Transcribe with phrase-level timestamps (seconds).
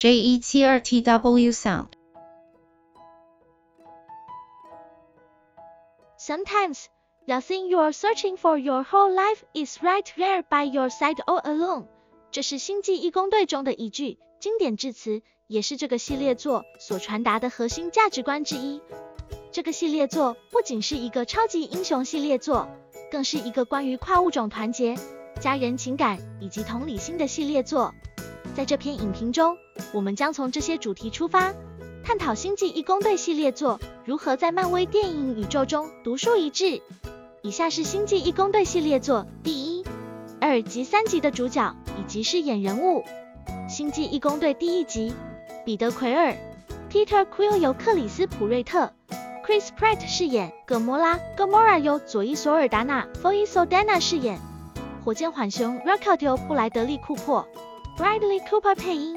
[0.00, 1.88] J-E-T-R-T-W sound.
[6.16, 6.86] Sometimes,
[7.26, 11.20] the thing you are searching for your whole life is right there by your side
[11.26, 11.84] all along。
[12.30, 18.80] 这是《星际义工队》中的一句经典致辞，也是这个系列作所传达的核心价值观之一。
[19.52, 22.70] 这个系列作不仅是一个超级英雄系列作，
[23.10, 24.96] 更是一个关于跨物种团结、
[25.42, 27.92] 家人情感以及同理心的系列作。
[28.56, 29.56] 在这篇影评中，
[29.92, 31.54] 我们将从这些主题出发，
[32.04, 36.82] 探讨《星际义工队》系列作如何在漫威电影宇宙中独树一帜。
[37.42, 39.84] 以下是《星际义工队》系列作第一、
[40.40, 43.02] 二及三集的主角以及饰演人物。
[43.68, 45.14] 《星际义工队》第一集，
[45.64, 46.36] 彼得·奎尔
[46.90, 48.92] （Peter Quill） 由克里斯·普瑞特
[49.46, 54.38] （Chris Pratt） 饰演，葛摩拉 （Gamora） 由佐伊·索尔达纳 （Zoe Saldana） 饰演，
[55.04, 57.46] 火箭浣熊 （Rocket） 由布莱德利·库珀。
[57.96, 59.16] Bradley Cooper 配音，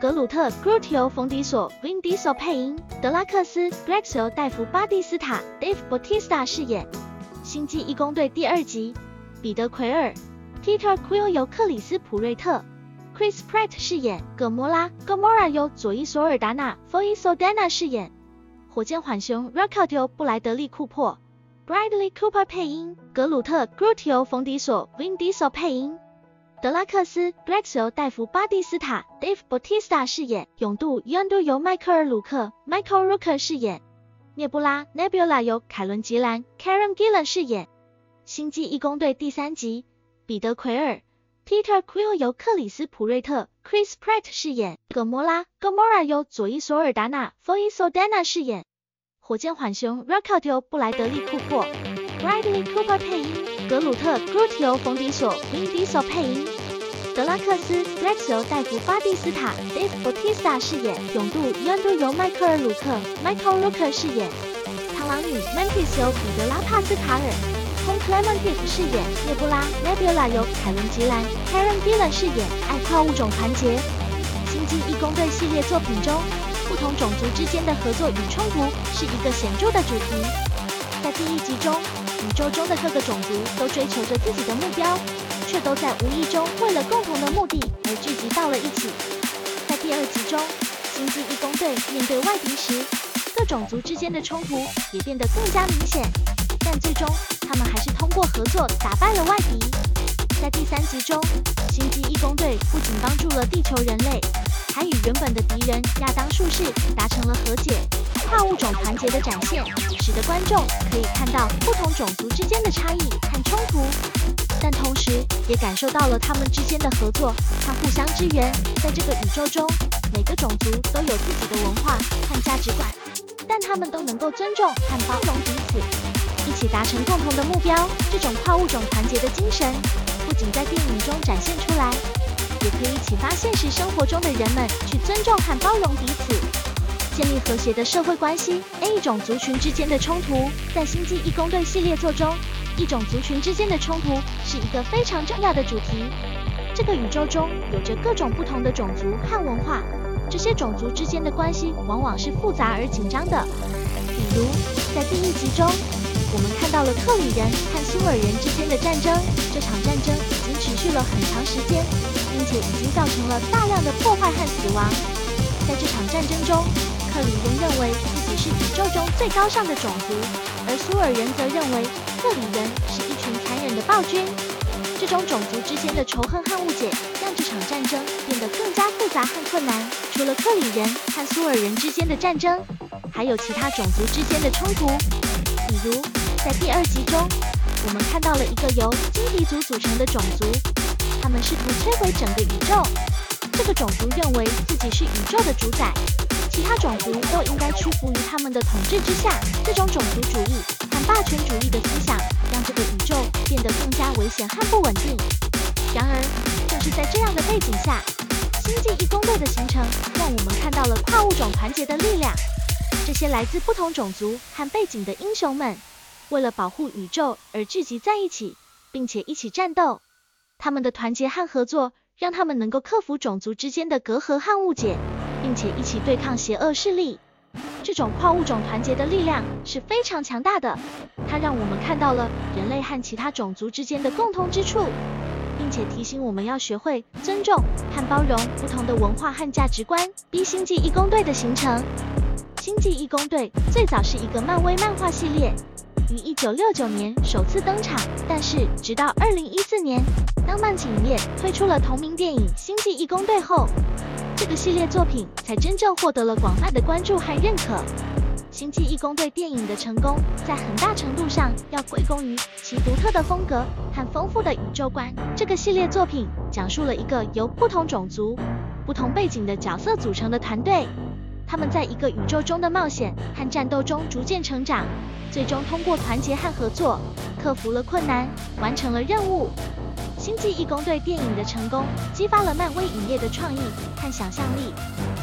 [0.00, 6.86] 格鲁特 Groot 由冯迪索 Vin Diesel 配音，德拉克斯 Drax 由戴夫巴蒂斯塔 Dave Bautista 饰演。
[7.44, 8.94] 星际义工队第二集，
[9.40, 10.12] 彼得奎尔
[10.64, 12.64] Peter Quill 由克里斯普瑞特
[13.16, 18.10] Chris Pratt 饰演，葛摩拉 Gamora 由佐伊索尔达纳 Zoe Saldana 饰演，
[18.68, 21.18] 火箭浣熊 Rocket 由布莱德利库珀
[21.66, 25.96] Bradley Cooper 配音，格鲁特 Groot 由冯迪索 Vin Diesel 配音。
[26.62, 33.80] 德拉克斯 Drax 由戴夫巴蒂斯塔 Dave Bautista 饰演，勇度 Yondu 由迈克尔鲁克 Michael Rooker 饰演，
[34.34, 37.66] 涅布拉 Nebula 由凯伦吉兰 Karen Gillan 饰演。
[38.26, 39.86] 星际义工队第三集，
[40.26, 41.00] 彼得奎尔
[41.46, 48.66] Peter Quill 由克里斯普瑞特 Chris Pratt 饰演，葛摩拉 Gamora 由佐伊索尔达纳 Zoe Saldana 饰演，
[49.18, 51.64] 火箭浣熊 Rocket 由布莱德利库珀
[52.20, 53.59] Bradley Cooper 配音。
[53.70, 56.44] 格鲁特 Groot 由冯迪索 Vin Diesel 配音，
[57.14, 62.90] 德拉克斯 Drax 由戴夫巴蒂斯塔 Dave Bautista 饰演，勇度 Yondu 由迈克尔鲁克
[63.24, 64.28] Michael Rooker 饰演，
[64.98, 67.22] 螳螂女 Mantis 由彼得拉帕斯卡尔
[67.86, 71.22] Tom Clemente 饰演，涅布拉 Nebula 由凯伦吉兰
[71.54, 72.44] Karen Gillan 饰演。
[72.68, 73.78] 爱跨物种团结，
[74.50, 76.20] 星际义工队系列作品中，
[76.68, 80.26] 不同种族之间的合作与冲突是一个显著的主题。
[81.04, 81.72] 在第一集中。
[82.20, 84.98] 宇宙中的各个种族都追求着自己的目标，
[85.46, 88.90] 却都在无意中为了共同的目的而聚集到了一起。
[89.66, 90.38] 在第二集中，
[90.94, 92.84] 星际义工队面对外敌时，
[93.34, 94.58] 各种族之间的冲突
[94.92, 96.06] 也变得更加明显，
[96.60, 97.08] 但最终
[97.40, 99.89] 他们还是通过合作打败了外敌。
[100.40, 101.20] 在第三集中，
[101.70, 104.18] 星际义工队不仅帮助了地球人类，
[104.74, 106.64] 还与原本的敌人亚当术士
[106.96, 107.74] 达成了和解。
[108.26, 109.62] 跨物种团结的展现，
[110.00, 113.00] 使得观众可以看到不同种族之间的差异
[113.30, 113.84] 和冲突，
[114.62, 117.34] 但同时也感受到了他们之间的合作
[117.66, 118.50] 和互相支援。
[118.82, 119.68] 在这个宇宙中，
[120.14, 121.98] 每个种族都有自己的文化
[122.30, 122.88] 和价值观，
[123.46, 127.86] 但他们都能够尊重和包容彼此，一起达成共同的目标。
[128.10, 129.74] 这种跨物种团结的精神，
[130.30, 131.90] 不仅在电影中展现出来，
[132.62, 136.32] 也可以启发现实生活中的人们去尊重和包容彼此。
[137.16, 138.62] 建立和谐的社会关系。
[138.80, 142.32] A 种族群之间的冲突，在《星际义工队》系列作中，
[142.76, 146.04] 一种族群之间的冲突是一个非常重要的主题。
[146.76, 149.82] 这个宇宙中有着各种不同的种族和文化，
[150.30, 153.44] 这些种族之间的关系往往是复杂而紧张的。
[154.06, 154.46] 比如，
[154.94, 155.68] 在第一集中，
[156.32, 159.10] 我们看到了特里人和苏尔人之间的战争。
[159.52, 161.82] 这场战争已经持续了很长时间，
[162.30, 164.86] 并且已经造成了大量的破坏和死亡。
[165.66, 166.64] 在这场战争中，
[167.12, 170.14] 克里人认为自己是宇宙中最高尚的种族，
[170.66, 171.82] 而苏尔人则认为
[172.22, 174.24] 克里人是一群残忍的暴君。
[174.98, 176.90] 这种种族之间的仇恨和误解，
[177.22, 177.98] 让这场战争
[178.28, 179.74] 变得更加复杂和困难。
[180.12, 182.60] 除了克里人和苏尔人之间的战争，
[183.10, 184.86] 还有其他种族之间的冲突。
[185.68, 186.02] 比如，
[186.42, 187.28] 在第二集中，
[187.86, 190.46] 我们看到了一个由金鼻族组成的种族，
[191.20, 192.82] 他们试图摧毁整个宇宙。
[193.52, 195.92] 这个种族认为自己是宇宙的主宰。
[196.50, 199.38] 其他种族都应该屈服于他们的统治之下。
[199.66, 200.54] 这种种族主义
[200.90, 202.16] 和霸权主义的思想，
[202.50, 203.14] 让这个宇宙
[203.44, 205.14] 变得更加危险和不稳定。
[205.94, 206.24] 然而，
[206.66, 208.00] 正是在这样的背景下，
[208.64, 212.32] 星际义工队的形成，让我们看到了跨物种团结的力量。
[213.06, 215.76] 这些来自不同种族和背景的英雄们，
[216.30, 218.56] 为了保护宇宙而聚集在一起，
[218.90, 220.00] 并且一起战斗。
[220.58, 224.96] 他们的团结和合作，让他们能够克服种族之间的隔阂和误解。
[225.42, 227.18] 并且一起对抗邪恶势力，
[227.82, 230.78] 这种跨物种团结的力量是非常强大的。
[231.26, 234.84] 它让我们看到了人类和其他种族之间的共通之处，
[235.56, 237.56] 并且提醒我们要学会尊重
[237.90, 240.06] 和包容不同的文化和价值观。
[240.30, 241.82] B 星际义工队的形成，
[242.60, 245.54] 星际义工队最早是一个漫威漫画系列，
[246.10, 247.96] 于一九六九年首次登场，
[248.28, 250.02] 但是直到二零一四年，
[250.44, 253.68] 当漫影业推出了同名电影《星际义工队》后，
[254.36, 257.80] 这个系列作品才真正获得了广泛的关注和认可。
[258.50, 263.64] 星际义工队电影的成功，在很大程度上要归功于其独特的风格
[263.94, 265.14] 和丰富的宇宙观。
[265.36, 268.36] 这个系列作品讲述了一个由不同种族、
[268.84, 270.88] 不同背景的角色组成的团队，
[271.50, 274.86] 他们在一个宇宙中的冒险和战斗中逐渐成长，
[275.32, 277.00] 最终通过团结和合作，
[277.42, 278.28] 克服了困难，
[278.60, 279.50] 完成了任务。
[280.16, 283.58] 星际义工队电影的成功，激发了漫威影业的创意
[283.96, 284.72] 和想象力，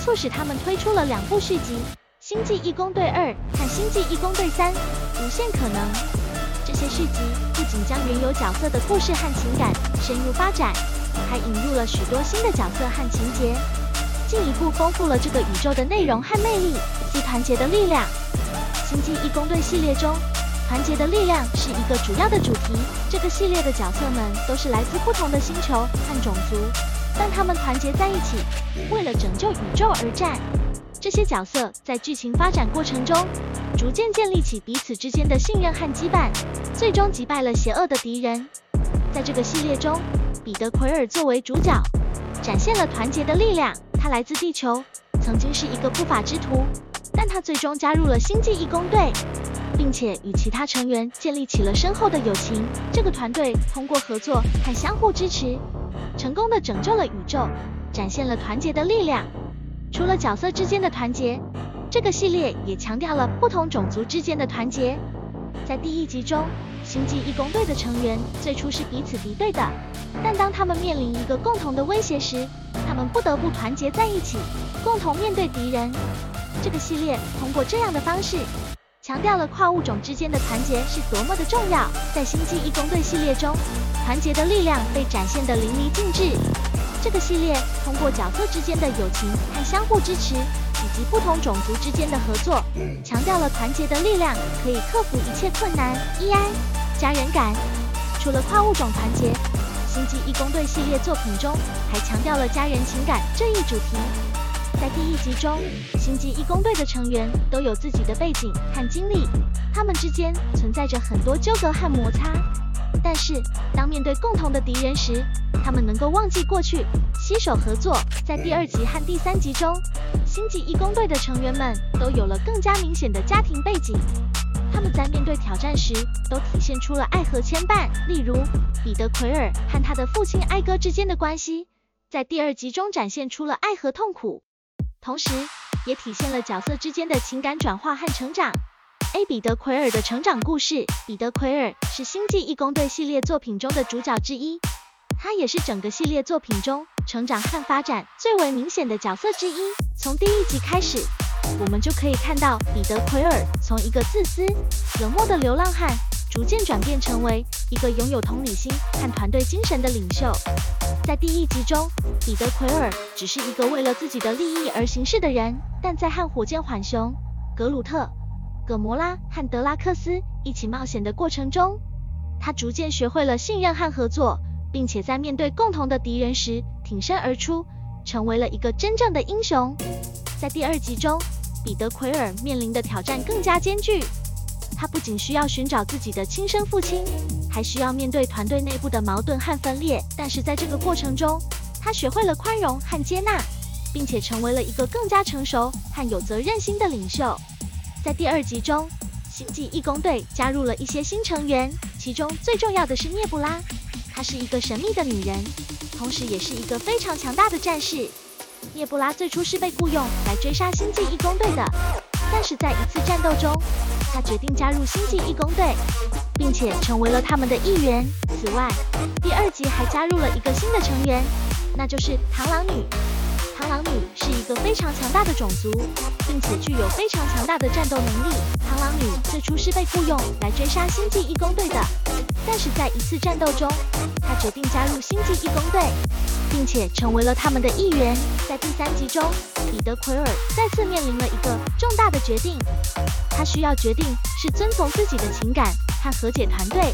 [0.01, 1.77] 促使他们推出了两部续集。
[2.19, 5.81] 星际义工队二和星际义工队三，无限可能。
[6.65, 7.19] 这些续集
[7.53, 9.71] 不仅将原有角色的故事和情感
[10.01, 10.73] 深入发展，
[11.29, 13.55] 还引入了许多新的角色和情节，
[14.27, 16.73] 进一步丰富了这个宇宙的内容和魅力。
[17.13, 18.03] 即团结的力量。
[18.85, 20.13] 星际义工队系列中，
[20.67, 22.73] 团结的力量是一个主要的主题。
[23.09, 26.55] 这个系列的角色们都是来自不同的星球和种族，
[27.17, 28.37] 但他们团结在一起，
[28.91, 30.37] 为了拯救宇宙而战。
[30.99, 33.15] 这些角色在剧情发展过程中，
[33.77, 36.29] 逐渐建立起彼此之间的信任和羁绊，
[36.73, 38.47] 最终击败了邪恶的敌人。
[39.13, 39.99] 在这个系列中，
[40.43, 41.73] 彼得·奎尔作为主角，
[42.41, 43.73] 展现了团结的力量。
[43.99, 44.83] 他来自地球，
[45.21, 46.63] 曾经是一个不法之徒，
[47.13, 49.11] 但他最终加入了星际义工队，
[49.77, 52.63] 并且与其他成员建立起了深厚的友情。
[52.93, 55.57] 这个团队通过合作和相互支持，
[56.17, 57.47] 成功的拯救了宇宙，
[57.91, 59.25] 展现了团结的力量。
[59.91, 61.39] 除了角色之间的团结，
[61.89, 64.97] 这个系列也强调了不同种族之间的团结。
[65.65, 66.45] 在第一集中，
[66.83, 69.61] 星际义工队的成员最初是彼此敌对的，
[70.23, 72.47] 但当他们面临一个共同的威胁时，
[72.87, 74.37] 他们不得不团结在一起，
[74.83, 75.91] 共同面对敌人。
[76.63, 78.37] 这个系列通过这样的方式，
[79.01, 81.87] 强调了跨物种之间的团结是多么的重要。
[82.15, 83.55] 在星际义工队系列中，
[84.05, 86.37] 团结的力量被展现得淋漓尽致。
[87.03, 87.55] 这个系列
[87.85, 90.33] 通过角色之间的友情和相互支持，
[90.83, 92.63] 以及不同种族之间的合作，
[93.03, 95.95] 强调了团结的力量可以克服一切困难。
[96.19, 96.47] E I
[96.99, 97.53] 家人感，
[98.19, 99.33] 除了跨物种团结，
[99.87, 101.53] 星际义工队系列作品中
[101.91, 103.97] 还强调了家人情感这一主题。
[104.79, 105.57] 在第一集中，
[105.99, 109.27] 星际义工队的成员都有自己的背景和经历，
[109.73, 112.31] 他们之间存在着很多纠葛和摩擦。
[113.03, 113.41] 但是，
[113.73, 115.25] 当面对共同的敌人时，
[115.63, 116.85] 他们能够忘记过去，
[117.19, 117.97] 携手合作。
[118.25, 119.73] 在第二集和第三集中，
[120.25, 123.97] 星际义工队的成员们都有了更加明显的家庭背景。
[124.73, 125.93] 他们在面对挑战时，
[126.29, 127.89] 都体现出了爱和牵绊。
[128.07, 128.35] 例如，
[128.83, 131.67] 彼得·奎尔和他的父亲埃哥之间的关系，
[132.09, 134.43] 在第二集中展现出了爱和痛苦，
[135.01, 135.29] 同时
[135.85, 138.51] 也体现了角色之间的情感转化和成长。
[139.17, 139.25] A.
[139.25, 140.85] 彼得·奎尔的成长故事。
[141.07, 144.59] 彼得·奎尔是星际义工队系列作品中的主角之一，
[145.19, 149.55] 他也是整个系列作品中成长和发展最为明显的角色之一。
[149.97, 150.99] 从第一集开始，
[151.59, 154.45] 我们就可以看到彼得·奎尔从一个自私、
[155.01, 155.89] 冷漠的流浪汉，
[156.29, 158.71] 逐渐转变成为一个拥有同理心
[159.01, 160.31] 和团队精神的领袖。
[161.05, 161.89] 在第一集中，
[162.23, 167.11] 彼得·奎尔只是一个为了自己的利益而行事的人，但在和火箭浣熊
[167.55, 168.07] 格鲁特。
[168.67, 171.79] 葛摩拉和德拉克斯一起冒险的过程中，
[172.37, 174.37] 他逐渐学会了信任和合作，
[174.73, 177.65] 并且在面对共同的敌人时挺身而出，
[178.03, 179.73] 成为了一个真正的英雄。
[180.37, 181.17] 在第二集中，
[181.63, 184.03] 彼得·奎尔面临的挑战更加艰巨，
[184.75, 187.05] 他不仅需要寻找自己的亲生父亲，
[187.49, 190.03] 还需要面对团队内部的矛盾和分裂。
[190.17, 191.39] 但是在这个过程中，
[191.79, 193.41] 他学会了宽容和接纳，
[193.93, 197.33] 并且成为了一个更加成熟和有责任心的领袖。
[198.07, 198.87] 在第二集中，
[199.29, 203.59] 星际义工队加入了一些新成员，其中最重要的是涅布拉。
[204.15, 205.37] 她是一个神秘的女人，
[205.97, 208.07] 同时也是一个非常强大的战士。
[208.73, 211.65] 涅布拉最初是被雇佣来追杀星际义工队的，
[212.31, 213.53] 但是在一次战斗中，
[214.13, 215.75] 她决定加入星际义工队，
[216.35, 218.05] 并且成为了他们的一员。
[218.39, 218.69] 此外，
[219.21, 221.21] 第二集还加入了一个新的成员，
[221.75, 222.85] 那就是螳螂女。
[223.57, 225.71] 螳螂女是一个非常强大的种族，
[226.27, 228.35] 并且具有非常强大的战斗能力。
[228.59, 231.75] 螳螂女最初是被雇佣来追杀星际义工队的，
[232.45, 233.67] 但是在一次战斗中，
[234.21, 235.81] 她决定加入星际义工队，
[236.51, 238.15] 并且成为了他们的一员。
[238.47, 239.23] 在第三集中，
[239.71, 240.23] 彼得·奎尔
[240.55, 242.59] 再次面临了一个重大的决定，
[243.31, 244.05] 他需要决定
[244.39, 245.73] 是遵从自己的情感
[246.03, 246.93] 和和解团队，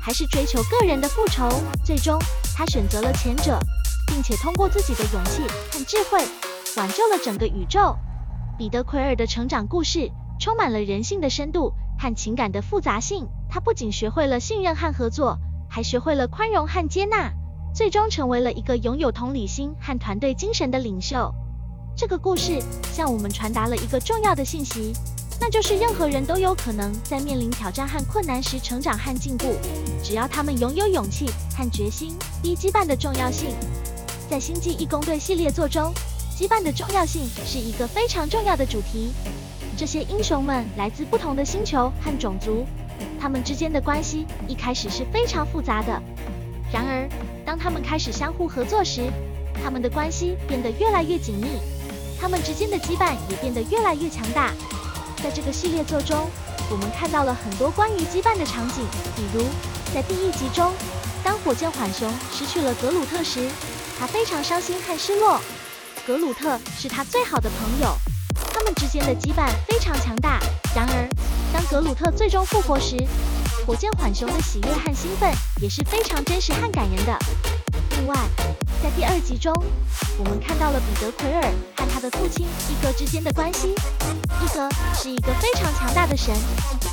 [0.00, 1.50] 还是追求个人的复仇。
[1.84, 2.16] 最终，
[2.56, 3.58] 他选择了前者，
[4.06, 5.42] 并且通过自己的勇气
[5.72, 6.24] 和智慧，
[6.76, 7.96] 挽救了整个宇宙。
[8.56, 13.26] 彼得·奎尔的成长故事充满了人性的深度和情感的复杂性。
[13.50, 17.32] 他不仅学会了信任和合作，还学会了宽容和接纳，
[17.74, 21.32] 最终成为了一个拥有同理心和团队精神的领袖。
[21.96, 22.60] 这个故事
[22.92, 24.92] 向我们传达了一个重要的信息，
[25.40, 29.54] 那就是任何人都有可能在面临挑战和困难时成长和进步，
[30.02, 32.12] 只要他们拥有勇气和决心。
[32.42, 33.50] 一羁绊的重要性，
[34.30, 35.92] 在星际义工队系列作中。
[36.36, 39.12] 羁绊的重要性是一个非常重要的主题。
[39.76, 42.66] 这些英雄们来自不同的星球和种族，
[43.20, 46.02] 他们之间的关系一开始是非常复杂的。
[46.72, 47.08] 然而，
[47.46, 49.02] 当他们开始相互合作时，
[49.62, 51.46] 他们的关系变得越来越紧密，
[52.20, 54.52] 他们之间的羁绊也变得越来越强大。
[55.22, 56.28] 在这个系列作中，
[56.68, 59.44] 我们看到了很多关于羁绊的场景，比如
[59.94, 60.72] 在第一集中，
[61.22, 63.48] 当火箭浣熊失去了格鲁特时，
[63.98, 65.40] 他非常伤心和失落。
[66.06, 67.96] 格鲁特是他最好的朋友，
[68.52, 70.40] 他们之间的羁绊非常强大。
[70.74, 71.08] 然而，
[71.52, 72.96] 当格鲁特最终复活时，
[73.66, 75.32] 火箭浣熊的喜悦和兴奋
[75.62, 77.18] 也是非常真实和感人的。
[77.96, 78.14] 另外，
[78.84, 79.50] 在第二集中，
[80.18, 81.40] 我们看到了彼得·奎尔
[81.74, 83.74] 和他的父亲伊格之间的关系。
[84.42, 86.34] 伊格是一个非常强大的神，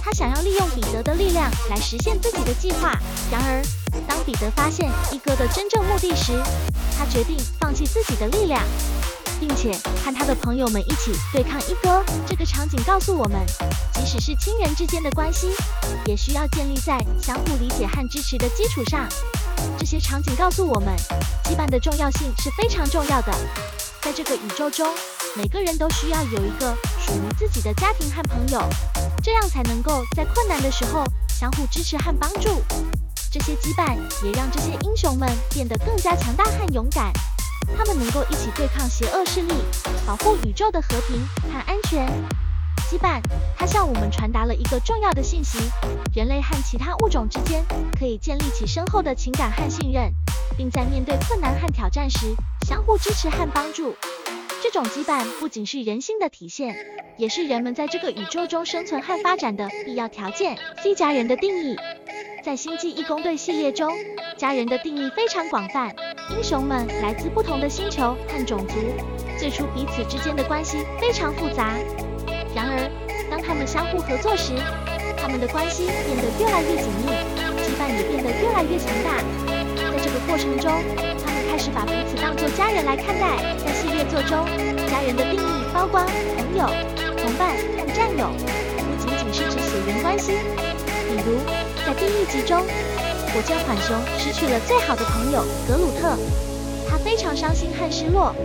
[0.01, 2.97] 他想要利用彼得的力量来实现自己的计划。
[3.29, 3.61] 然而，
[4.07, 6.31] 当彼得发现伊格的真正目的时，
[6.97, 8.63] 他决定放弃自己的力量。
[9.41, 9.71] 并且
[10.05, 12.05] 和他的朋友们一起对抗一哥。
[12.27, 13.39] 这个场景告诉我们，
[13.91, 15.47] 即使是亲人之间的关系，
[16.05, 19.09] 也需要建立在相互理解和支持的基础上。
[19.77, 20.95] 这些场景告诉我们，
[21.43, 23.33] 羁绊的重要性是非常重要的。
[24.01, 24.87] 在这个宇宙中，
[25.35, 28.61] 每个人都需要有一个属于自己的家庭和朋友，
[29.23, 32.61] 这样才能够在困难的时候相互支持和帮助。
[33.31, 37.13] 这些羁绊也让这些英雄们变得更加强大和勇敢。
[37.77, 39.53] 他们能够一起对抗邪恶势力，
[40.05, 41.21] 保护宇宙的和平
[41.53, 42.40] 和安全。
[42.91, 43.21] 羁绊，
[43.55, 45.57] 它向我们传达了一个重要的信息：
[46.13, 47.63] 人类和其他物种之间
[47.97, 50.11] 可以建立起深厚的情感和信任，
[50.57, 52.35] 并在面对困难和挑战时
[52.67, 53.95] 相互支持和帮助。
[54.61, 56.75] 这种羁绊不仅是人性的体现，
[57.15, 60.57] 也是人们在这个宇宙中生存和发展的必要条件。
[60.83, 61.77] C 家人的定义，
[62.43, 63.89] 在星际义工队系列中，
[64.35, 65.95] 家人的定义非常广泛。
[66.35, 68.75] 英雄们来自不同的星球和种族，
[69.39, 71.73] 最初彼此之间的关系非常复杂。
[72.53, 72.83] 然而，
[73.29, 74.53] 当他们相互合作时，
[75.17, 77.07] 他们的关系变得越来越紧密，
[77.63, 79.23] 羁绊也变得越来越强大。
[79.91, 80.69] 在这个过程中，
[81.23, 83.39] 他们开始把彼此当作家人来看待。
[83.63, 84.45] 在系列作中，
[84.91, 86.03] 家人的定义包括
[86.35, 86.67] 朋友、
[87.17, 88.27] 同伴和战友，
[88.77, 90.39] 不仅仅是指血缘关系。
[91.07, 91.39] 比如，
[91.85, 92.61] 在第一集中。
[93.33, 96.17] 火箭浣熊失去了最好的朋友格鲁特，
[96.85, 98.35] 他非常伤心和失落。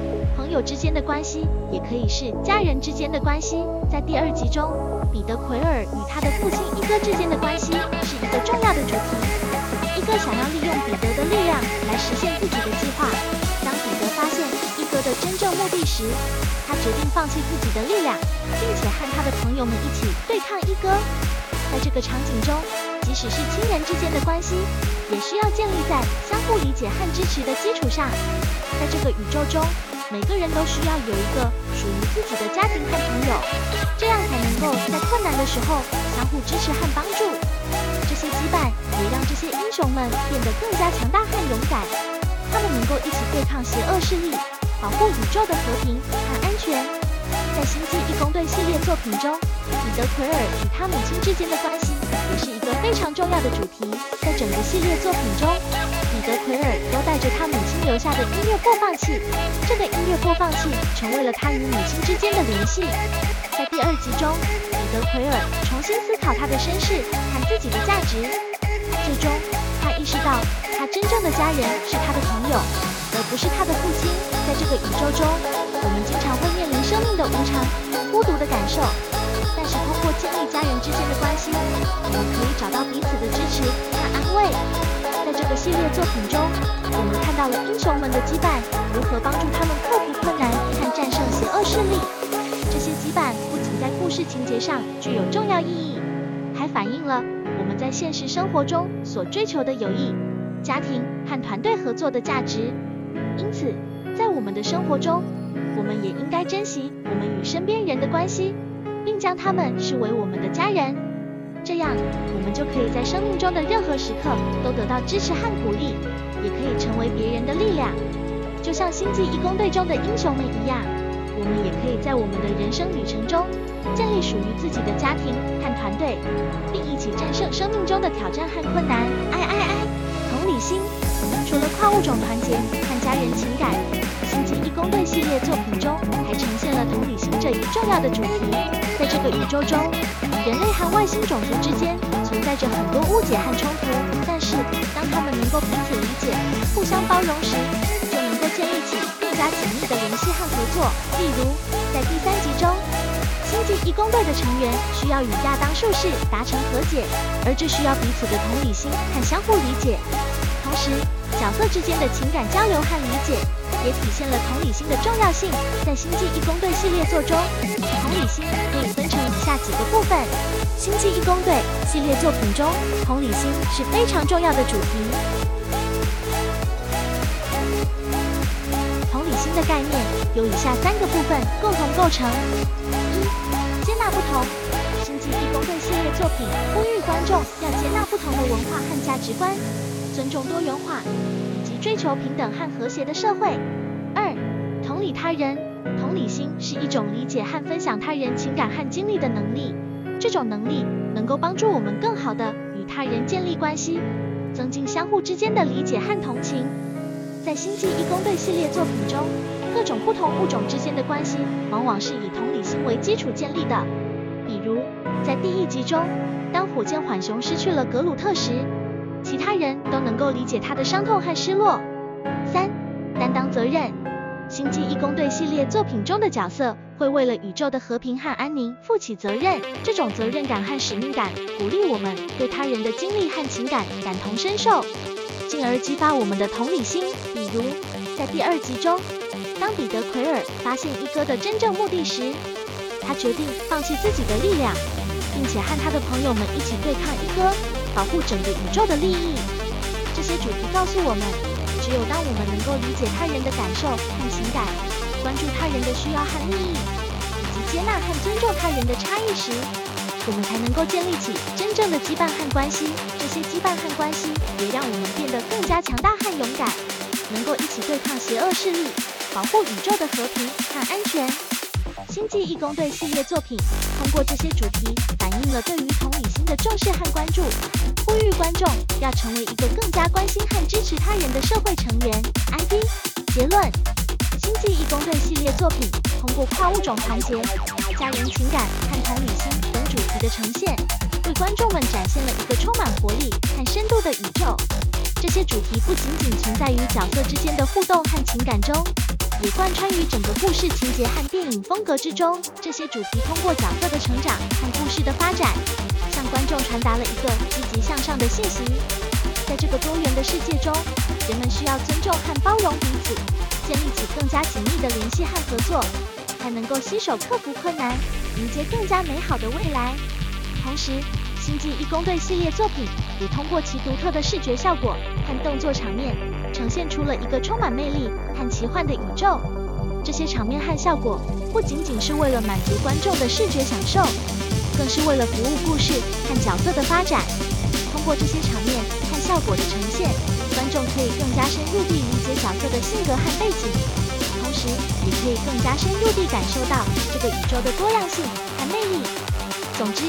[0.56, 3.62] 友之间的关系也可以是家人之间的关系。
[3.92, 4.72] 在第二集中，
[5.12, 7.76] 彼得·奎尔与他的父亲伊哥之间的关系
[8.08, 9.12] 是一个重要的主题。
[9.92, 13.04] 伊哥想要利用彼得的力量来实现自己的计划。
[13.60, 14.48] 当彼得发现
[14.80, 16.08] 伊哥的真正目的时，
[16.66, 18.16] 他决定放弃自己的力量，
[18.56, 20.88] 并且和他的朋友们一起对抗伊哥。
[21.68, 22.56] 在这个场景中。
[23.06, 24.56] 即使是亲人之间的关系，
[25.12, 28.10] 也需要建立在相互理解和支持的基础上。
[28.80, 29.64] 在这个宇宙中，
[30.08, 33.34] 每个人都需要有一个属于自己的家庭和朋友，
[33.98, 35.82] 这样才能够在困难的时候
[36.14, 37.26] 相互支持和帮助。
[38.08, 38.70] 这些羁绊
[39.02, 41.82] 也让这些英雄们变得更加强大和勇敢。
[42.52, 44.30] 他们能够一起对抗邪恶势力，
[44.80, 46.86] 保护宇宙的和平和安全。
[47.58, 51.90] 在星际义工队系列作品中，彼得·奎尔与他母亲之间的关系。
[52.30, 53.90] 也是一个非常重要的主题，
[54.22, 55.50] 在整个系列作品中，
[56.26, 59.22] 德·奎尔都带着他母亲留下的音乐播放器，
[59.70, 62.82] 这个音乐播放器成为了他与母亲之间的联系。
[63.54, 64.34] 在第二集中，
[64.74, 65.38] 彼得·奎尔
[65.70, 68.26] 重新思考他的身世和自己的价值，
[69.06, 69.30] 最终
[69.78, 70.42] 他意识到，
[70.74, 74.10] 他真正的家人是他的朋友，而不是他的父亲。
[74.50, 77.62] 在这个宇宙中，我们经常会面临生命的无常、
[78.10, 78.82] 孤独的感受。
[79.54, 83.62] 但是通过建立家人之间的关系，我们可以找到彼此的支持
[83.94, 84.50] 和安慰。
[85.36, 86.40] 这个系列作品中，
[86.96, 88.56] 我们看到了英雄们的羁绊
[88.94, 92.00] 如何帮助他们克服困难和战胜邪恶势力。
[92.72, 95.98] 这些羁绊不仅在故事情节上具有重要意义，
[96.54, 97.22] 还反映了
[97.58, 100.14] 我们在现实生活中所追求的友谊、
[100.62, 102.72] 家庭和团队合作的价值。
[103.36, 103.74] 因此，
[104.16, 105.22] 在我们的生活中，
[105.76, 108.54] 我们也应该珍惜我们与身边人的关系，
[109.04, 110.96] 并将他们视为我们的家人。
[111.66, 114.30] 这样，我们就可以在生命中的任何时刻
[114.62, 115.98] 都得到支持和鼓励，
[116.38, 117.90] 也可以成为别人的力量。
[118.62, 120.78] 就像星际义工队中的英雄们一样，
[121.34, 123.42] 我们也可以在我们的人生旅程中
[123.98, 126.14] 建立属于自己的家庭和团队，
[126.70, 129.02] 并一起战胜生命中的挑战和困难。
[129.34, 129.74] 哎哎哎，
[130.30, 130.78] 同理心。
[131.50, 132.54] 除了跨物种团结
[132.86, 133.74] 和家人情感，
[134.76, 135.96] 工队系列作品中
[136.28, 138.52] 还呈现了同理心这一重要的主题。
[138.98, 139.90] 在这个宇宙中，
[140.44, 143.88] 人类和外星种族之间存在着很多误解和冲突，
[144.26, 144.54] 但是
[144.94, 146.36] 当他们能够彼此理解、
[146.74, 147.56] 互相包容时，
[148.12, 150.92] 就能够建立起更加紧密的联系和合作。
[151.18, 151.56] 例如，
[151.94, 152.68] 在第三集中，
[153.48, 157.02] 星际义工队的成员需要与亚当术士达成和解，
[157.46, 159.96] 而这需要彼此的同理心和相互理解。
[160.76, 160.90] 同时，
[161.40, 163.40] 角色之间的情感交流和理解，
[163.82, 165.50] 也体现了同理心的重要性。
[165.86, 170.18] 在《星际义工队》系列作中，同理心可以分成以下几个部分。
[170.76, 171.54] 《星际义工队》
[171.90, 172.68] 系列作品中，
[173.06, 175.00] 同理心是非常重要的主题。
[179.10, 179.96] 同理心的概念
[180.36, 182.28] 由以下三个部分共同构成：
[183.16, 183.24] 一、
[183.82, 184.44] 接纳不同。
[185.06, 189.56] 《星际义工队》系列作品呼吁观众要接纳不同的文化和价值观。
[190.16, 193.48] 尊重多元化，以及追求平等和和谐的社会。
[194.14, 194.34] 二、
[194.82, 195.58] 同理他人，
[196.00, 199.74] 同理心是一种理解和分享他人情感和经历的能力。
[200.18, 204.00] 这种能力能够帮助我们更好地与他人建立关系，
[204.54, 206.64] 增进相互之间的理解和同情。
[207.44, 209.18] 在星际义工队系列作品中，
[209.74, 211.36] 各种不同物种之间的关系
[211.70, 213.84] 往往是以同理心为基础建立的。
[214.48, 214.78] 比如，
[215.22, 216.00] 在第一集中，
[216.54, 218.52] 当火箭浣熊失去了格鲁特时，
[219.28, 221.80] 其他人都能够理解他的伤痛和失落。
[222.52, 222.70] 三、
[223.18, 223.92] 担当责任。
[224.48, 234.84] 星际义工队系列作品中的角色会为了宇宙的和平和安宁负起责任，这种责任感和使命感鼓励我们对他人的经历和情感感同身受，
[235.48, 237.02] 进而激发我们的同理心。
[237.34, 237.64] 比如，
[238.16, 239.00] 在第二集中，
[239.58, 242.32] 当彼得奎尔发现一哥的真正目的时，
[243.02, 244.72] 他决定放弃自己的力量，
[245.34, 247.85] 并且和他的朋友们一起对抗一哥。
[247.96, 249.32] 保护整个宇宙的利益，
[250.14, 251.24] 这些主题告诉我们，
[251.80, 254.68] 只有当我们能够理解他人的感受和情感，
[255.24, 259.48] 关注他人的需要和利益，以及接纳和尊重他人的差异时，
[260.28, 262.92] 我们才能够建立起真正的羁绊和关系。
[263.16, 264.28] 这些羁绊和关系
[264.60, 266.68] 也让我们变得更加强大和勇敢，
[267.32, 268.92] 能够一起对抗邪恶势力，
[269.32, 271.65] 保护宇宙的和平和安全。
[272.16, 273.58] 星际义工队系列作品
[273.98, 277.42] 通过这些主题，反映了对于同理心的重视和关注。
[278.06, 278.66] 呼吁观众
[279.02, 282.22] 要成为一个更加关心和支持他人的社会成员。
[282.52, 282.82] ID
[283.34, 283.70] 结论：
[284.42, 287.34] 星际义工队系列作品通过跨物种团结、
[287.98, 290.74] 家人情感和同理心等主题的呈现，
[291.26, 294.56] 为观众们展现了一个充满活力和深度的宇宙。
[295.20, 298.74] 这些主题不仅仅存在于角色之间的互动和情感中，
[299.42, 302.40] 也贯穿于整个故事情节和电影风格之中。
[302.60, 305.52] 这些主题通过角色的成长和故事的发展。
[306.12, 308.64] 向观众传达了一个积极向上的信息。
[309.46, 310.72] 在这个多元的世界中，
[311.28, 313.14] 人们需要尊重和包容彼此，
[313.68, 315.84] 建立起更加紧密的联系和合作，
[316.38, 317.94] 才能够携手克服困难，
[318.38, 319.94] 迎接更加美好的未来。
[320.64, 320.92] 同时，
[321.38, 322.86] 《星际义工队》系列作品
[323.20, 324.96] 也通过其独特的视觉效果
[325.26, 326.16] 和动作场面，
[326.56, 329.38] 呈现出了一个充满魅力和奇幻的宇宙。
[330.02, 331.20] 这些场面和效果
[331.52, 334.00] 不仅仅是为了满足观众的视觉享受。
[334.76, 335.94] 更是为了服务故事
[336.28, 337.22] 和角色的发展。
[337.92, 338.76] 通过这些场面
[339.10, 340.10] 和效果的呈现，
[340.54, 343.72] 观众可以更加深入地理解角色的性格和背景，
[344.44, 348.22] 同时也可以更加深入地感受到这个宇宙的多样性
[348.58, 349.00] 和魅力。
[349.78, 350.04] 总之，《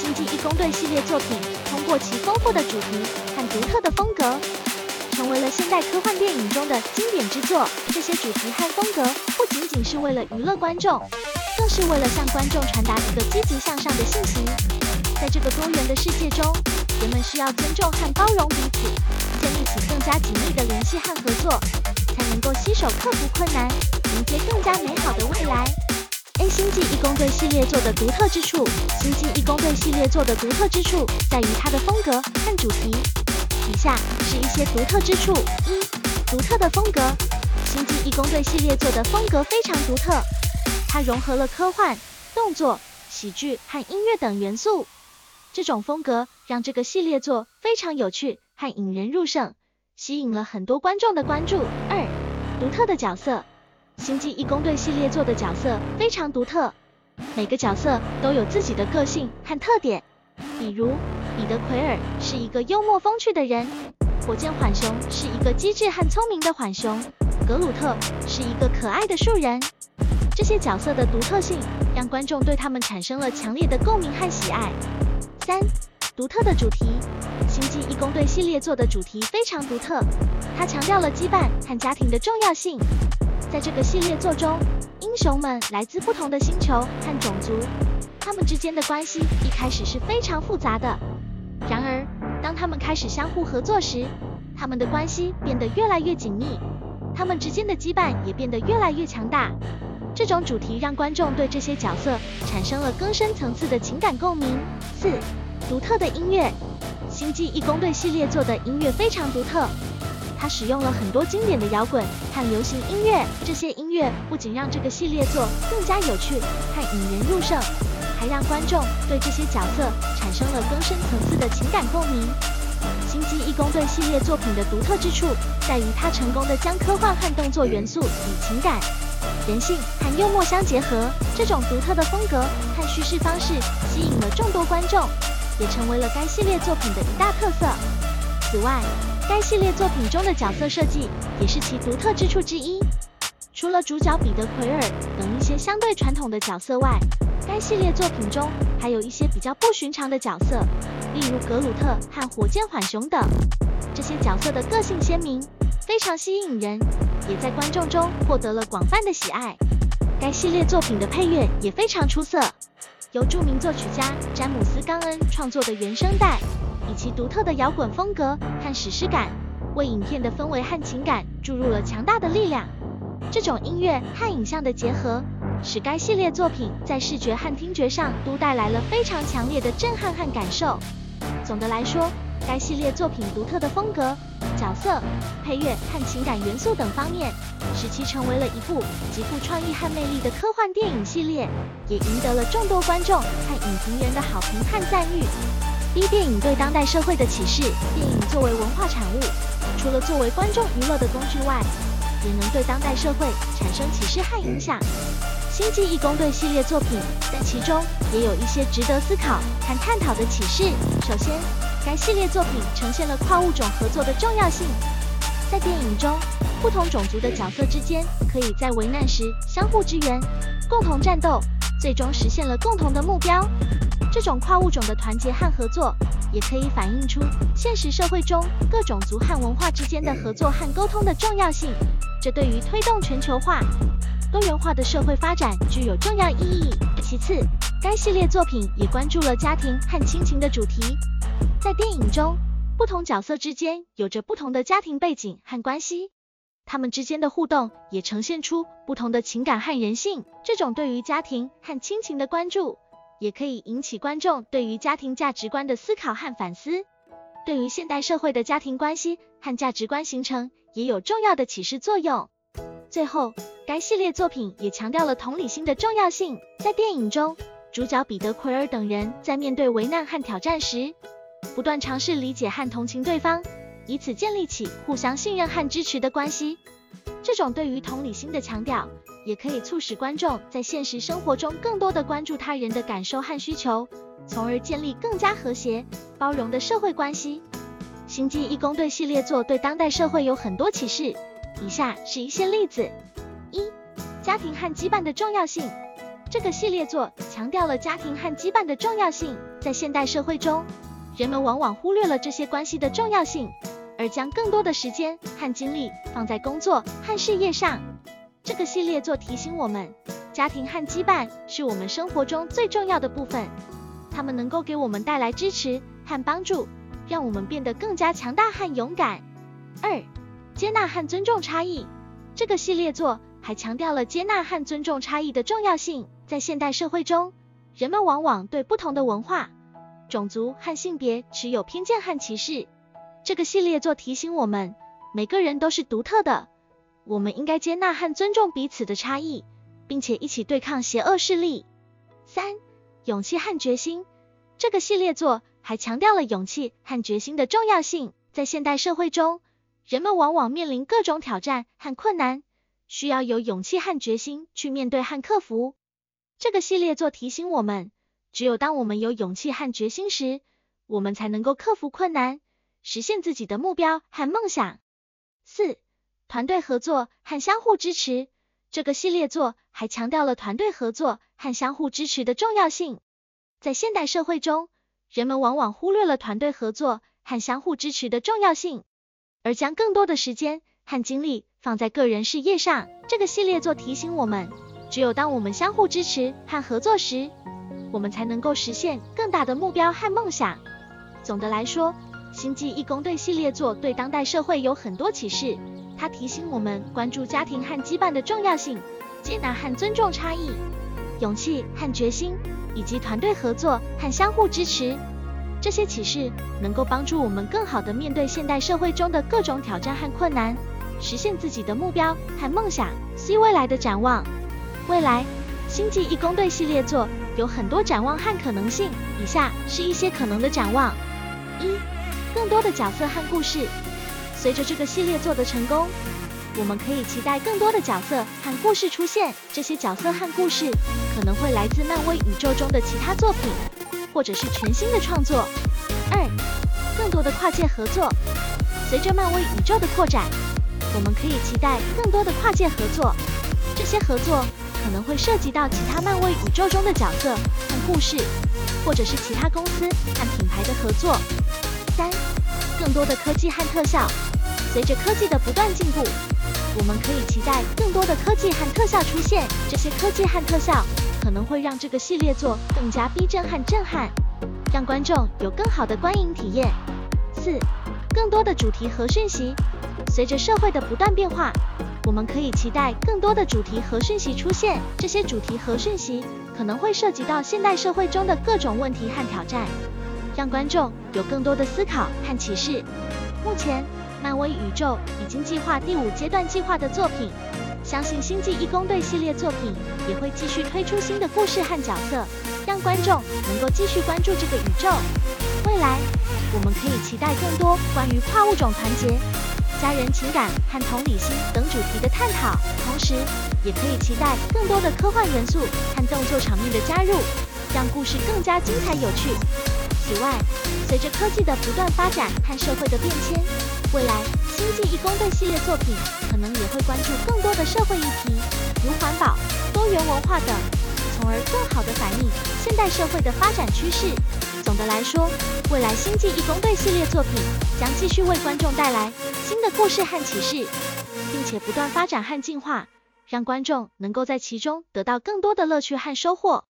[0.00, 1.36] 星际义工队》系列作品
[1.68, 3.02] 通过其丰富的主题
[3.34, 4.38] 和独特的风格，
[5.14, 7.68] 成为了现代科幻电影中的经典之作。
[7.92, 9.02] 这些主题和风格
[9.36, 11.00] 不仅仅是为了娱乐观众。
[11.56, 14.44] 更是为了向观众传达一个积极向上的信息。
[15.20, 16.44] 在这个多元的世界中，
[17.00, 18.80] 人们需要尊重和包容彼此，
[19.40, 21.52] 建立起更加紧密的联系和合作，
[22.14, 23.68] 才能够携手克服困难，
[24.16, 25.64] 迎接更加美好的未来。
[26.40, 28.68] A 星际义工队系列作的独特之处，
[29.00, 33.23] 星际义工队系列作的独特之处在于它的风格和主题。
[33.66, 35.32] 以下是一些独特之处：
[35.66, 35.80] 一、
[36.30, 37.00] 独特的风格。
[37.64, 40.20] 星际义工队系列作的风格非常独特。
[40.86, 41.96] 它融合了科幻、
[42.34, 44.86] 动作、喜剧和音乐等元素，
[45.52, 49.54] 这种风格让这个系列作非常有趣和引人入胜，
[49.96, 51.58] 吸引了很多观众的关注。
[51.88, 52.06] 二、
[52.60, 53.44] 独特的角色，
[53.96, 56.72] 星际义工队系列作的角色非常独特，
[57.34, 60.02] 每个角色都有自己的个性和特点。
[60.58, 60.92] 比如，
[61.36, 63.66] 彼得奎尔是一个幽默风趣的人，
[64.26, 66.98] 火箭浣熊是一个机智和聪明的浣熊，
[67.46, 69.60] 格鲁特是一个可爱的树人。
[70.34, 71.58] 这些角色的独特性
[71.94, 74.72] 让观众对他们产生了强烈的共鸣和喜爱。
[75.44, 75.60] 三、
[76.16, 76.86] 独特的主题，
[77.48, 80.00] 星际义工队系列作的主题非常独特，
[80.56, 82.78] 它强调了羁绊和家庭的重要性。
[83.52, 84.58] 在这个系列作中，
[85.00, 87.52] 英雄们来自不同的星球和种族。
[88.18, 90.98] 他们之间的关系一开始是非常复杂的，
[91.68, 92.06] 然而
[92.42, 94.06] 当他们开始相互合作时，
[94.56, 96.58] 他们的关系变得越来越紧密，
[97.14, 99.50] 他们之间的羁绊也变得越来越强大。
[100.14, 104.58] 这种主题让观众对这些角色产生了更深层次的情感共鸣。
[105.00, 105.10] 四、
[105.68, 106.52] 独特的音乐，
[107.10, 109.66] 星际义工队系列做的音乐非常独特。
[110.38, 116.34] 它使用了很多经典的摇滚和流行音乐，这些音乐不仅让这个系列作更加有趣
[116.76, 117.58] 和引人入胜，
[118.24, 122.26] 还让观众对这些角色产生了更深层次的情感共鸣。
[123.06, 125.26] 星际义工队系列作品的独特之处
[125.68, 128.80] 在于它成功的将科幻和动作元素与情感、
[129.46, 131.10] 人性和幽默相结合。
[131.36, 132.42] 这种独特的风格
[132.74, 133.52] 和叙事方式
[133.92, 135.06] 吸引了众多观众，
[135.60, 137.66] 也成为了该系列作品的一大特色。
[138.50, 138.80] 此外，
[139.28, 142.80] 该系列作品中的角色设计也是其独特之处之一。
[143.52, 144.80] 除了主角彼得·奎尔
[145.18, 146.98] 等一些相对传统的角色外，
[147.46, 150.60] 该系列作品中还有一些比较不寻常的角色，
[151.14, 153.22] 例如格鲁特和火箭浣熊等。
[153.94, 155.40] 这些角色的个性鲜明，
[155.86, 156.78] 非常吸引人，
[157.28, 159.54] 也在观众中获得了广泛的喜爱。
[160.20, 162.40] 该系列作品的配乐也非常出色，
[163.12, 166.38] 由著名作曲家詹姆斯·冈恩创作的原声带。
[166.90, 169.28] 以其独特的摇滚风格和史诗感，
[169.74, 172.66] 为影片的氛围和情感注入了强大的力量。
[173.34, 175.20] 这种音乐和影像的结合，
[175.60, 180.78] 使该系列作品在视觉和听觉上都带来了非常强烈的震撼和感受。
[181.44, 182.08] 总的来说，
[182.46, 184.16] 该系列作品独特的风格、
[184.56, 185.02] 角色、
[185.44, 187.32] 配乐和情感元素等方面，
[187.74, 191.48] 使其成为了一部极富创意和魅力的科幻电影系列，
[191.88, 195.24] 也赢得了众多观众和影评人的好评和赞誉。
[195.92, 197.62] B 电影对当代社会的启示。
[197.96, 199.20] 电影作为文化产物，
[199.76, 201.60] 除了作为观众娱乐的工具外，
[202.24, 203.26] 也能对当代社会
[203.58, 204.78] 产生启示和影响。
[205.50, 206.98] 星际义工队系列作品
[207.32, 207.80] 在其中
[208.12, 210.64] 也有一些值得思考和探讨的启示。
[211.06, 211.38] 首先，
[211.86, 214.66] 该系列作品呈现了跨物种合作的重要性。
[215.52, 216.18] 在电影中，
[216.60, 220.20] 不同种族的角色之间可以在危难时相互支援，
[220.68, 221.40] 共同战斗，
[221.80, 223.48] 最终实现了共同的目标。
[224.10, 225.94] 这种跨物种的团结和合作，
[226.32, 227.20] 也可以反映出
[227.54, 231.70] 现实社会中各种族和文化之间的合作和沟通的重要性。
[232.24, 233.60] 这对于推动全球化、
[234.32, 236.70] 多元化的社会发展具有重要意义。
[237.02, 237.34] 其次，
[237.82, 240.80] 该系列作品也关注了家庭和亲情的主题。
[241.60, 242.38] 在电影中，
[242.78, 246.12] 不同角色之间有着不同的家庭背景和关系，
[246.64, 250.24] 他们之间的互动也呈现出不同的情感和人性。
[250.42, 252.78] 这种对于家庭和亲情的关注。
[253.20, 256.70] 也可以引起观众对于家庭价值观的思考和反思，
[257.44, 262.30] 对于现代社会的家庭关系和价值观形成也有重要的启示作用。
[262.88, 263.34] 最后，
[263.66, 266.38] 该系列作品也强调了同理心的重要性。
[266.60, 267.36] 在电影中，
[267.70, 270.94] 主角彼得·奎尔等人在面对危难和挑战时，
[271.54, 273.44] 不断尝试理解和同情对方，
[273.86, 276.56] 以此建立起互相信任和支持的关系。
[277.22, 278.88] 这种对于同理心的强调。
[279.26, 283.88] 也可以促使观众在现实生活中更多的关注他人的感受和需求，
[284.26, 285.82] 从而建立更加和谐、
[286.18, 287.40] 包容的社会关系。
[288.14, 291.12] 星际义工队系列作对当代社会有很多启示，
[291.60, 292.88] 以下是一些例子：
[293.50, 293.60] 一、
[294.22, 295.68] 家庭和羁绊的重要性。
[296.30, 299.36] 这个系列作强调了家庭和羁绊的重要性。
[299.60, 300.64] 在现代社会中，
[301.16, 303.50] 人们往往忽略了这些关系的重要性，
[303.98, 307.80] 而将更多的时间和精力放在工作和事业上。
[308.44, 309.92] 这个系列作提醒我们，
[310.32, 313.48] 家庭和羁绊是我们生活中最重要的部分，
[314.08, 316.68] 他们能够给我们带来支持和帮助，
[317.08, 319.22] 让我们变得更加强大和勇敢。
[319.82, 320.02] 二、
[320.54, 321.86] 接纳和尊重差异。
[322.34, 326.08] 这个系列作还强调了接纳和尊重差异的重要性。
[326.26, 327.34] 在现代社会中，
[327.74, 329.50] 人们往往对不同的文化、
[330.08, 332.66] 种族和性别持有偏见和歧视。
[333.24, 334.74] 这个系列作提醒我们，
[335.12, 336.48] 每个人都是独特的。
[337.04, 339.44] 我们应该接纳和尊重彼此的差异，
[339.86, 341.66] 并且一起对抗邪恶势力。
[342.24, 342.54] 三、
[343.04, 344.06] 勇气和决心。
[344.56, 348.12] 这个系列作还强调了勇气和决心的重要性。
[348.32, 349.40] 在现代社会中，
[349.86, 352.42] 人们往往面临各种挑战和困难，
[352.86, 355.74] 需要有勇气和决心去面对和克服。
[356.38, 357.90] 这个系列作提醒我们，
[358.30, 360.42] 只有当我们有勇气和决心时，
[360.86, 362.42] 我们才能够克服困难，
[362.82, 364.80] 实现自己的目标和梦想。
[365.46, 365.78] 四、
[366.28, 368.28] 团队合作和相互支持。
[368.70, 373.00] 这个系列作还强调了团队合作和相互支持的重要性。
[373.60, 374.68] 在现代社会中，
[375.10, 378.84] 人们往往忽略了团队合作和相互支持的重要性，
[379.42, 382.88] 而将更多的时间和精力放在个人事业上。
[383.08, 384.50] 这个系列作提醒我们，
[384.90, 387.30] 只有当我们相互支持和合作时，
[387.92, 390.58] 我们才能够实现更大的目标和梦想。
[391.22, 391.94] 总的来说，
[392.36, 395.56] 《星际义工队》系列作对当代社会有很多启示。
[395.96, 398.80] 它提醒我们关注家庭和羁绊的重要性，
[399.22, 400.50] 接纳和尊重差异，
[401.24, 402.34] 勇气和决心，
[402.74, 404.94] 以及团队合作和相互支持。
[405.58, 410.54] 这些启示能够帮助我们更好地面对现代社会中的各种挑战和困难，
[411.00, 412.88] 实现自己的目标和梦想。
[413.16, 414.22] C 未来的展望，
[414.86, 415.24] 未来
[415.74, 417.08] 《星际义工队》系列作
[417.38, 418.90] 有很多展望和可能性。
[419.22, 420.92] 以下是一些可能的展望：
[421.58, 421.78] 一、
[422.34, 423.66] 更多的角色和故事。
[424.36, 425.88] 随着这个系列做的成功，
[426.58, 429.32] 我们可以期待更多的角色和故事出现。
[429.54, 430.70] 这些角色和故事
[431.16, 433.42] 可能会来自漫威宇宙中的其他作品，
[434.12, 435.48] 或者是全新的创作。
[436.10, 436.28] 二、
[436.98, 438.08] 更多的跨界合作。
[438.90, 440.24] 随着漫威宇宙的扩展，
[440.94, 443.14] 我们可以期待更多的跨界合作。
[443.74, 444.44] 这些合作
[444.84, 448.16] 可能会涉及到其他漫威宇宙中的角色和故事，
[448.84, 451.16] 或者是其他公司和品牌的合作。
[451.96, 452.10] 三、
[452.78, 454.06] 更多的科技和特效。
[454.72, 456.04] 随着科技的不断进步，
[456.76, 459.46] 我们可以期待更多的科技和特效出现。
[459.70, 460.84] 这些科技和特效
[461.22, 464.10] 可能会让这个系列作更加逼真和震撼，
[464.72, 466.68] 让观众有更好的观影体验。
[467.32, 467.58] 四、
[468.14, 469.54] 更多的主题和讯息。
[470.12, 471.52] 随着社会的不断变化，
[472.06, 474.80] 我们可以期待更多的主题和讯息出现。
[474.98, 476.24] 这些主题和讯息
[476.56, 479.66] 可能会涉及到现代社会中的各种问题和挑战，
[480.36, 482.82] 让观众有更多的思考和启示。
[483.44, 483.84] 目前。
[484.24, 487.30] 漫威宇宙已经计划第五阶段计划的作品，
[487.84, 489.74] 相信星际义工队系列作品
[490.08, 492.24] 也会继续推出新的故事和角色，
[492.66, 494.88] 让观众能够继续关注这个宇宙。
[495.66, 495.98] 未来，
[496.54, 499.08] 我们可以期待更多关于跨物种团结、
[499.78, 502.56] 家人情感和同理心等主题的探讨，
[502.86, 503.12] 同时
[503.62, 505.58] 也可以期待更多的科幻元素
[505.94, 507.12] 和动作场面的加入，
[507.74, 509.36] 让故事更加精彩有趣。
[510.06, 510.38] 此外，
[510.86, 513.42] 随着科技的不断发展和社会的变迁，
[513.94, 514.12] 未来
[514.54, 515.96] 《星际义工队》系列作品
[516.30, 518.34] 可能也会关注更多的社会议题，
[518.84, 519.34] 如环保、
[519.72, 520.48] 多元文化等，
[521.16, 522.28] 从而更好地反映
[522.62, 524.08] 现代社会的发展趋势。
[524.62, 525.30] 总的来说，
[525.70, 527.32] 未来《星际义工队》系列作品
[527.80, 529.10] 将继续为观众带来
[529.42, 530.68] 新的故事和启示，
[531.32, 532.88] 并且不断发展和进化，
[533.26, 536.64] 让观众能够在其中得到更多的乐趣和收获。